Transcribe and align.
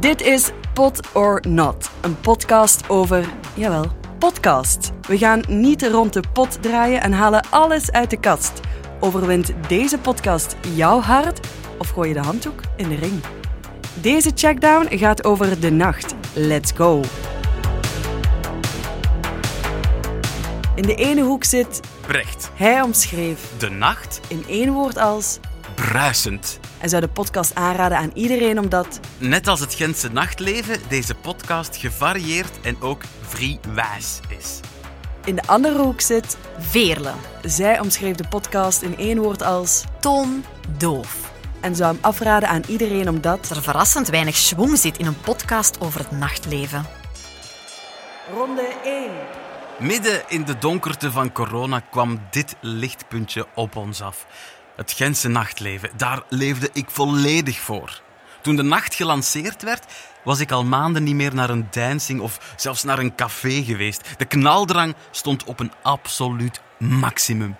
Dit 0.00 0.20
is 0.22 0.50
Pot 0.74 1.12
or 1.12 1.42
Not, 1.48 1.90
een 2.00 2.20
podcast 2.20 2.88
over, 2.88 3.28
jawel, 3.54 3.86
podcast. 4.18 4.92
We 5.00 5.18
gaan 5.18 5.42
niet 5.48 5.82
rond 5.82 6.12
de 6.12 6.22
pot 6.32 6.62
draaien 6.62 7.00
en 7.00 7.12
halen 7.12 7.50
alles 7.50 7.92
uit 7.92 8.10
de 8.10 8.20
kast. 8.20 8.60
Overwint 9.00 9.52
deze 9.68 9.98
podcast 9.98 10.56
jouw 10.74 11.00
hart 11.00 11.46
of 11.78 11.88
gooi 11.88 12.08
je 12.08 12.14
de 12.14 12.20
handdoek 12.20 12.60
in 12.76 12.88
de 12.88 12.94
ring? 12.94 13.20
Deze 14.00 14.30
checkdown 14.34 14.98
gaat 14.98 15.24
over 15.24 15.60
de 15.60 15.70
nacht. 15.70 16.14
Let's 16.34 16.72
go! 16.72 17.02
In 20.74 20.82
de 20.82 20.94
ene 20.94 21.22
hoek 21.22 21.44
zit, 21.44 21.80
Brecht. 22.06 22.50
hij 22.54 22.82
omschreef 22.82 23.58
De 23.58 23.70
nacht 23.70 24.20
in 24.28 24.44
één 24.48 24.72
woord 24.72 24.98
als 24.98 25.38
bruisend. 25.74 26.60
En 26.78 26.88
zou 26.88 27.00
de 27.02 27.08
podcast 27.08 27.54
aanraden 27.54 27.98
aan 27.98 28.10
iedereen 28.14 28.58
omdat 28.58 29.00
Net 29.18 29.48
als 29.48 29.60
het 29.60 29.74
Gentse 29.74 30.08
nachtleven 30.12 30.80
deze 30.88 31.14
podcast 31.14 31.76
gevarieerd 31.76 32.60
en 32.62 32.76
ook 32.80 33.02
vrij 33.20 33.58
wijs 33.74 34.20
is. 34.38 34.60
in 35.24 35.34
de 35.34 35.42
andere 35.46 35.78
hoek 35.78 36.00
zit, 36.00 36.36
Veerle. 36.58 37.12
zij 37.42 37.80
omschreef 37.80 38.14
de 38.16 38.28
podcast 38.28 38.82
in 38.82 38.96
één 38.98 39.18
woord 39.18 39.42
als 39.42 39.84
Toon 40.00 40.44
doof. 40.78 41.32
en 41.60 41.76
zou 41.76 41.92
hem 41.92 42.02
afraden 42.04 42.48
aan 42.48 42.62
iedereen 42.68 43.08
omdat 43.08 43.46
Dat 43.48 43.56
er 43.56 43.62
verrassend 43.62 44.08
weinig 44.08 44.36
schwung 44.36 44.78
zit 44.78 44.98
in 44.98 45.06
een 45.06 45.20
podcast 45.20 45.80
over 45.80 46.00
het 46.00 46.10
nachtleven. 46.10 46.86
Ronde 48.34 48.68
1. 48.84 49.10
Midden 49.78 50.22
in 50.28 50.44
de 50.44 50.58
donkerte 50.58 51.10
van 51.10 51.32
corona 51.32 51.80
kwam 51.90 52.20
dit 52.30 52.56
lichtpuntje 52.60 53.46
op 53.54 53.76
ons 53.76 54.00
af. 54.02 54.26
Het 54.78 54.92
Gentse 54.92 55.28
nachtleven, 55.28 55.90
daar 55.96 56.22
leefde 56.28 56.70
ik 56.72 56.90
volledig 56.90 57.58
voor. 57.58 58.00
Toen 58.42 58.56
de 58.56 58.62
nacht 58.62 58.94
gelanceerd 58.94 59.62
werd, 59.62 59.84
was 60.24 60.40
ik 60.40 60.50
al 60.50 60.64
maanden 60.64 61.02
niet 61.02 61.14
meer 61.14 61.34
naar 61.34 61.50
een 61.50 61.66
dancing 61.70 62.20
of 62.20 62.54
zelfs 62.56 62.82
naar 62.82 62.98
een 62.98 63.14
café 63.14 63.62
geweest. 63.64 64.08
De 64.16 64.24
knaldrang 64.24 64.94
stond 65.10 65.44
op 65.44 65.60
een 65.60 65.72
absoluut 65.82 66.60
maximum. 66.78 67.56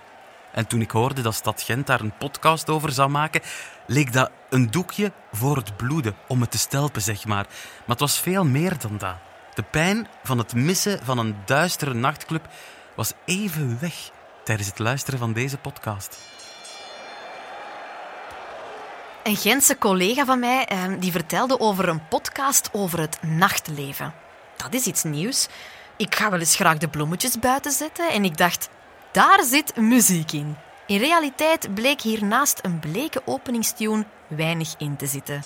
En 0.53 0.67
toen 0.67 0.81
ik 0.81 0.91
hoorde 0.91 1.23
dat 1.23 1.34
Stad 1.34 1.62
Gent 1.62 1.87
daar 1.87 2.01
een 2.01 2.17
podcast 2.19 2.69
over 2.69 2.93
zou 2.93 3.11
maken, 3.11 3.41
leek 3.87 4.12
dat 4.12 4.31
een 4.50 4.71
doekje 4.71 5.12
voor 5.33 5.56
het 5.56 5.77
bloeden, 5.77 6.17
om 6.28 6.41
het 6.41 6.50
te 6.50 6.59
stelpen, 6.59 7.03
zeg 7.03 7.27
maar. 7.27 7.47
Maar 7.78 7.87
het 7.87 8.00
was 8.00 8.21
veel 8.21 8.45
meer 8.45 8.78
dan 8.78 8.98
dat. 8.98 9.17
De 9.55 9.62
pijn 9.62 10.09
van 10.23 10.39
het 10.39 10.55
missen 10.55 11.00
van 11.05 11.19
een 11.19 11.37
duistere 11.45 11.95
nachtclub 11.95 12.48
was 12.97 13.12
even 13.25 13.78
weg 13.81 14.11
tijdens 14.45 14.69
het 14.69 14.78
luisteren 14.78 15.19
van 15.19 15.33
deze 15.33 15.56
podcast. 15.56 16.19
Een 19.29 19.37
Gentse 19.37 19.79
collega 19.79 20.25
van 20.25 20.39
mij 20.39 20.65
eh, 20.65 20.84
die 20.98 21.12
vertelde 21.12 21.61
over 21.61 21.89
een 21.89 22.09
podcast 22.09 22.69
over 22.73 23.01
het 23.01 23.23
nachtleven. 23.23 24.15
Dat 24.57 24.75
is 24.75 24.84
iets 24.84 25.03
nieuws. 25.03 25.48
Ik 25.97 26.15
ga 26.15 26.31
wel 26.31 26.39
eens 26.39 26.55
graag 26.55 26.79
de 26.79 26.89
bloemetjes 26.89 27.39
buiten 27.39 27.73
zetten 27.73 28.11
en 28.11 28.25
ik 28.25 28.37
dacht, 28.37 28.69
daar 29.12 29.45
zit 29.45 29.77
muziek 29.77 30.33
in. 30.33 30.56
In 30.87 30.99
realiteit 30.99 31.75
bleek 31.75 32.01
hiernaast 32.01 32.59
een 32.62 32.79
bleke 32.79 33.23
openingstune 33.25 34.05
weinig 34.27 34.75
in 34.79 34.97
te 34.97 35.06
zitten. 35.06 35.43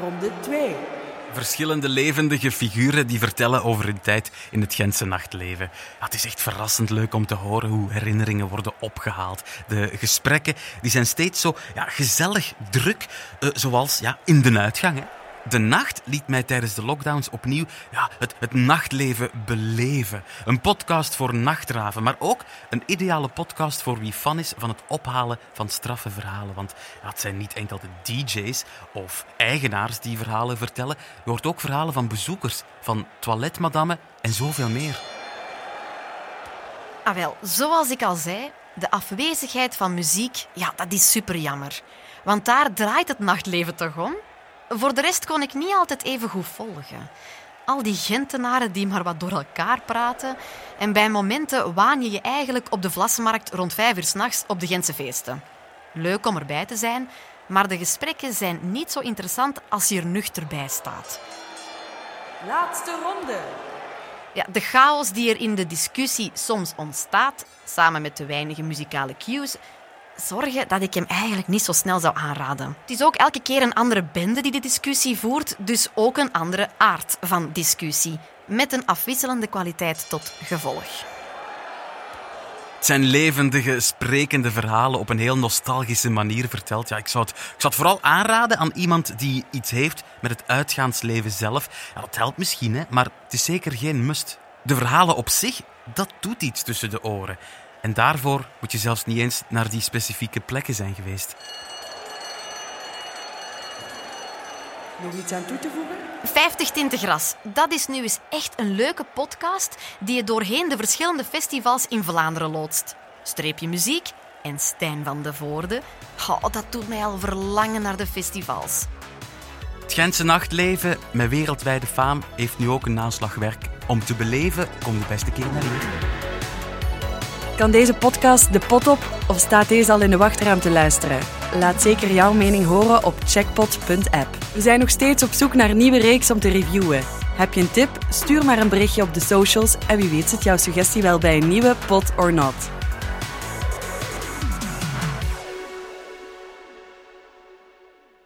Ronde 0.00 0.30
2. 0.40 0.74
Verschillende 1.32 1.88
levendige 1.88 2.52
figuren 2.52 3.06
die 3.06 3.18
vertellen 3.18 3.64
over 3.64 3.84
hun 3.84 4.00
tijd 4.00 4.30
in 4.50 4.60
het 4.60 4.74
Gentse 4.74 5.04
nachtleven. 5.04 5.70
Het 5.98 6.14
is 6.14 6.24
echt 6.24 6.40
verrassend 6.40 6.90
leuk 6.90 7.14
om 7.14 7.26
te 7.26 7.34
horen 7.34 7.68
hoe 7.68 7.92
herinneringen 7.92 8.48
worden 8.48 8.72
opgehaald. 8.80 9.42
De 9.68 9.90
gesprekken 9.94 10.54
die 10.80 10.90
zijn 10.90 11.06
steeds 11.06 11.40
zo 11.40 11.56
ja, 11.74 11.84
gezellig 11.84 12.52
druk, 12.70 13.06
eh, 13.40 13.48
zoals 13.52 13.98
ja, 13.98 14.18
in 14.24 14.42
de 14.42 14.58
uitgang. 14.58 14.98
Hè. 14.98 15.21
De 15.48 15.58
nacht 15.58 16.02
liet 16.04 16.26
mij 16.26 16.42
tijdens 16.42 16.74
de 16.74 16.84
lockdowns 16.84 17.30
opnieuw 17.30 17.64
ja, 17.90 18.10
het, 18.18 18.34
het 18.38 18.54
nachtleven 18.54 19.30
beleven. 19.44 20.24
Een 20.44 20.60
podcast 20.60 21.16
voor 21.16 21.34
nachtraven, 21.34 22.02
maar 22.02 22.16
ook 22.18 22.44
een 22.70 22.82
ideale 22.86 23.28
podcast 23.28 23.82
voor 23.82 23.98
wie 23.98 24.12
fan 24.12 24.38
is 24.38 24.52
van 24.56 24.68
het 24.68 24.82
ophalen 24.88 25.38
van 25.52 25.68
straffe 25.68 26.10
verhalen. 26.10 26.54
Want 26.54 26.74
ja, 27.02 27.08
het 27.08 27.20
zijn 27.20 27.36
niet 27.36 27.52
enkel 27.52 27.80
de 27.80 28.12
DJ's 28.12 28.64
of 28.92 29.26
eigenaars 29.36 30.00
die 30.00 30.18
verhalen 30.18 30.56
vertellen. 30.56 30.96
Je 31.24 31.30
hoort 31.30 31.46
ook 31.46 31.60
verhalen 31.60 31.92
van 31.92 32.08
bezoekers, 32.08 32.62
van 32.80 33.06
toiletmadammen 33.18 33.98
en 34.20 34.32
zoveel 34.32 34.68
meer. 34.68 35.00
Ah 37.04 37.26
zoals 37.40 37.90
ik 37.90 38.02
al 38.02 38.14
zei, 38.14 38.50
de 38.74 38.90
afwezigheid 38.90 39.76
van 39.76 39.94
muziek, 39.94 40.46
ja, 40.52 40.72
dat 40.76 40.92
is 40.92 41.10
super 41.10 41.36
jammer. 41.36 41.80
Want 42.24 42.44
daar 42.44 42.72
draait 42.72 43.08
het 43.08 43.18
nachtleven 43.18 43.74
toch 43.74 43.96
om? 43.96 44.14
Voor 44.74 44.94
de 44.94 45.00
rest 45.00 45.26
kon 45.26 45.42
ik 45.42 45.54
niet 45.54 45.74
altijd 45.74 46.04
even 46.04 46.28
goed 46.28 46.46
volgen. 46.46 47.10
Al 47.64 47.82
die 47.82 47.94
Gentenaren 47.94 48.72
die 48.72 48.86
maar 48.86 49.02
wat 49.02 49.20
door 49.20 49.30
elkaar 49.30 49.80
praten. 49.80 50.36
En 50.78 50.92
bij 50.92 51.10
momenten 51.10 51.74
waan 51.74 52.02
je 52.02 52.10
je 52.10 52.20
eigenlijk 52.20 52.66
op 52.70 52.82
de 52.82 52.90
Vlasmarkt 52.90 53.54
rond 53.54 53.74
vijf 53.74 53.96
uur 53.96 54.04
s'nachts 54.04 54.44
op 54.46 54.60
de 54.60 54.66
Gentse 54.66 54.94
feesten. 54.94 55.42
Leuk 55.92 56.26
om 56.26 56.36
erbij 56.36 56.66
te 56.66 56.76
zijn, 56.76 57.08
maar 57.46 57.68
de 57.68 57.78
gesprekken 57.78 58.32
zijn 58.32 58.58
niet 58.62 58.92
zo 58.92 59.00
interessant 59.00 59.60
als 59.68 59.88
je 59.88 59.98
er 59.98 60.06
nuchter 60.06 60.46
bij 60.46 60.68
staat. 60.68 61.20
Laatste 62.46 62.98
ronde. 63.02 63.40
Ja, 64.34 64.46
de 64.52 64.60
chaos 64.60 65.10
die 65.10 65.30
er 65.30 65.40
in 65.40 65.54
de 65.54 65.66
discussie 65.66 66.30
soms 66.34 66.72
ontstaat, 66.76 67.44
samen 67.64 68.02
met 68.02 68.16
de 68.16 68.26
weinige 68.26 68.62
muzikale 68.62 69.16
cues, 69.16 69.56
zorgen 70.16 70.68
dat 70.68 70.82
ik 70.82 70.94
hem 70.94 71.04
eigenlijk 71.08 71.48
niet 71.48 71.62
zo 71.62 71.72
snel 71.72 72.00
zou 72.00 72.16
aanraden. 72.16 72.76
Het 72.80 72.90
is 72.90 73.02
ook 73.02 73.14
elke 73.14 73.40
keer 73.40 73.62
een 73.62 73.74
andere 73.74 74.04
bende 74.12 74.42
die 74.42 74.52
de 74.52 74.60
discussie 74.60 75.18
voert, 75.18 75.54
dus 75.58 75.88
ook 75.94 76.18
een 76.18 76.32
andere 76.32 76.68
aard 76.76 77.16
van 77.20 77.50
discussie, 77.52 78.18
met 78.46 78.72
een 78.72 78.86
afwisselende 78.86 79.46
kwaliteit 79.46 80.08
tot 80.08 80.32
gevolg. 80.44 81.04
Het 82.82 82.90
zijn 82.90 83.04
levendige, 83.04 83.80
sprekende 83.80 84.50
verhalen 84.50 85.00
op 85.00 85.08
een 85.08 85.18
heel 85.18 85.38
nostalgische 85.38 86.10
manier 86.10 86.48
verteld. 86.48 86.88
Ja, 86.88 86.96
ik, 86.96 87.08
zou 87.08 87.24
het, 87.24 87.34
ik 87.34 87.38
zou 87.38 87.54
het 87.56 87.74
vooral 87.74 87.98
aanraden 88.02 88.58
aan 88.58 88.70
iemand 88.74 89.18
die 89.18 89.44
iets 89.50 89.70
heeft 89.70 90.02
met 90.20 90.30
het 90.30 90.42
uitgaansleven 90.46 91.30
zelf. 91.30 91.92
Dat 91.94 92.16
helpt 92.16 92.38
misschien, 92.38 92.86
maar 92.90 93.04
het 93.04 93.32
is 93.32 93.44
zeker 93.44 93.72
geen 93.72 94.06
must. 94.06 94.38
De 94.62 94.74
verhalen 94.74 95.16
op 95.16 95.28
zich, 95.28 95.60
dat 95.94 96.12
doet 96.20 96.42
iets 96.42 96.62
tussen 96.62 96.90
de 96.90 97.04
oren. 97.04 97.38
En 97.82 97.94
daarvoor 97.94 98.48
moet 98.60 98.72
je 98.72 98.78
zelfs 98.78 99.04
niet 99.04 99.18
eens 99.18 99.42
naar 99.48 99.70
die 99.70 99.80
specifieke 99.80 100.40
plekken 100.40 100.74
zijn 100.74 100.94
geweest. 100.94 101.36
Nog 105.02 105.12
iets 105.14 105.32
aan 105.32 105.44
toe 105.44 105.58
te 105.58 105.68
voegen? 105.74 105.96
50 106.24 106.70
Tinten 106.70 106.98
Gras, 106.98 107.34
dat 107.42 107.72
is 107.72 107.86
nu 107.86 108.02
eens 108.02 108.18
echt 108.30 108.60
een 108.60 108.74
leuke 108.74 109.04
podcast 109.14 109.76
die 110.00 110.16
je 110.16 110.24
doorheen 110.24 110.68
de 110.68 110.76
verschillende 110.76 111.24
festivals 111.24 111.86
in 111.88 112.04
Vlaanderen 112.04 112.50
loodst. 112.50 112.96
Streepje 113.22 113.68
muziek 113.68 114.10
en 114.42 114.58
Stijn 114.58 115.04
van 115.04 115.22
de 115.22 115.32
Voorde. 115.32 115.80
Oh, 116.28 116.42
dat 116.50 116.64
doet 116.70 116.88
mij 116.88 117.04
al 117.04 117.18
verlangen 117.18 117.82
naar 117.82 117.96
de 117.96 118.06
festivals. 118.06 118.84
Het 119.82 119.92
Gentse 119.92 120.24
nachtleven 120.24 120.98
met 121.10 121.28
wereldwijde 121.28 121.86
faam 121.86 122.22
heeft 122.36 122.58
nu 122.58 122.68
ook 122.68 122.86
een 122.86 122.94
naslagwerk. 122.94 123.68
Om 123.86 124.04
te 124.04 124.14
beleven, 124.14 124.68
kom 124.84 124.98
de 124.98 125.06
beste 125.08 125.30
keer 125.30 125.52
naar 125.52 125.62
hier. 125.62 126.30
Kan 127.62 127.70
deze 127.70 127.94
podcast 127.94 128.52
de 128.52 128.60
pot 128.68 128.86
op 128.86 128.98
of 129.28 129.38
staat 129.38 129.68
deze 129.68 129.92
al 129.92 130.00
in 130.00 130.10
de 130.10 130.16
wachtruimte 130.16 130.70
luisteren? 130.70 131.18
Laat 131.58 131.82
zeker 131.82 132.12
jouw 132.12 132.32
mening 132.32 132.64
horen 132.64 133.04
op 133.04 133.14
checkpot.app. 133.26 134.36
We 134.54 134.60
zijn 134.60 134.78
nog 134.78 134.90
steeds 134.90 135.22
op 135.22 135.32
zoek 135.32 135.54
naar 135.54 135.70
een 135.70 135.76
nieuwe 135.76 135.98
reeks 135.98 136.30
om 136.30 136.40
te 136.40 136.48
reviewen. 136.48 137.02
Heb 137.36 137.54
je 137.54 137.60
een 137.60 137.70
tip? 137.70 137.88
Stuur 138.08 138.44
maar 138.44 138.58
een 138.58 138.68
berichtje 138.68 139.02
op 139.02 139.14
de 139.14 139.20
socials 139.20 139.76
en 139.86 139.96
wie 139.96 140.08
weet 140.08 140.28
zit 140.28 140.42
jouw 140.42 140.56
suggestie 140.56 141.02
wel 141.02 141.18
bij 141.18 141.36
een 141.36 141.48
nieuwe 141.48 141.74
Pot 141.86 142.12
or 142.16 142.32
Not. 142.32 142.81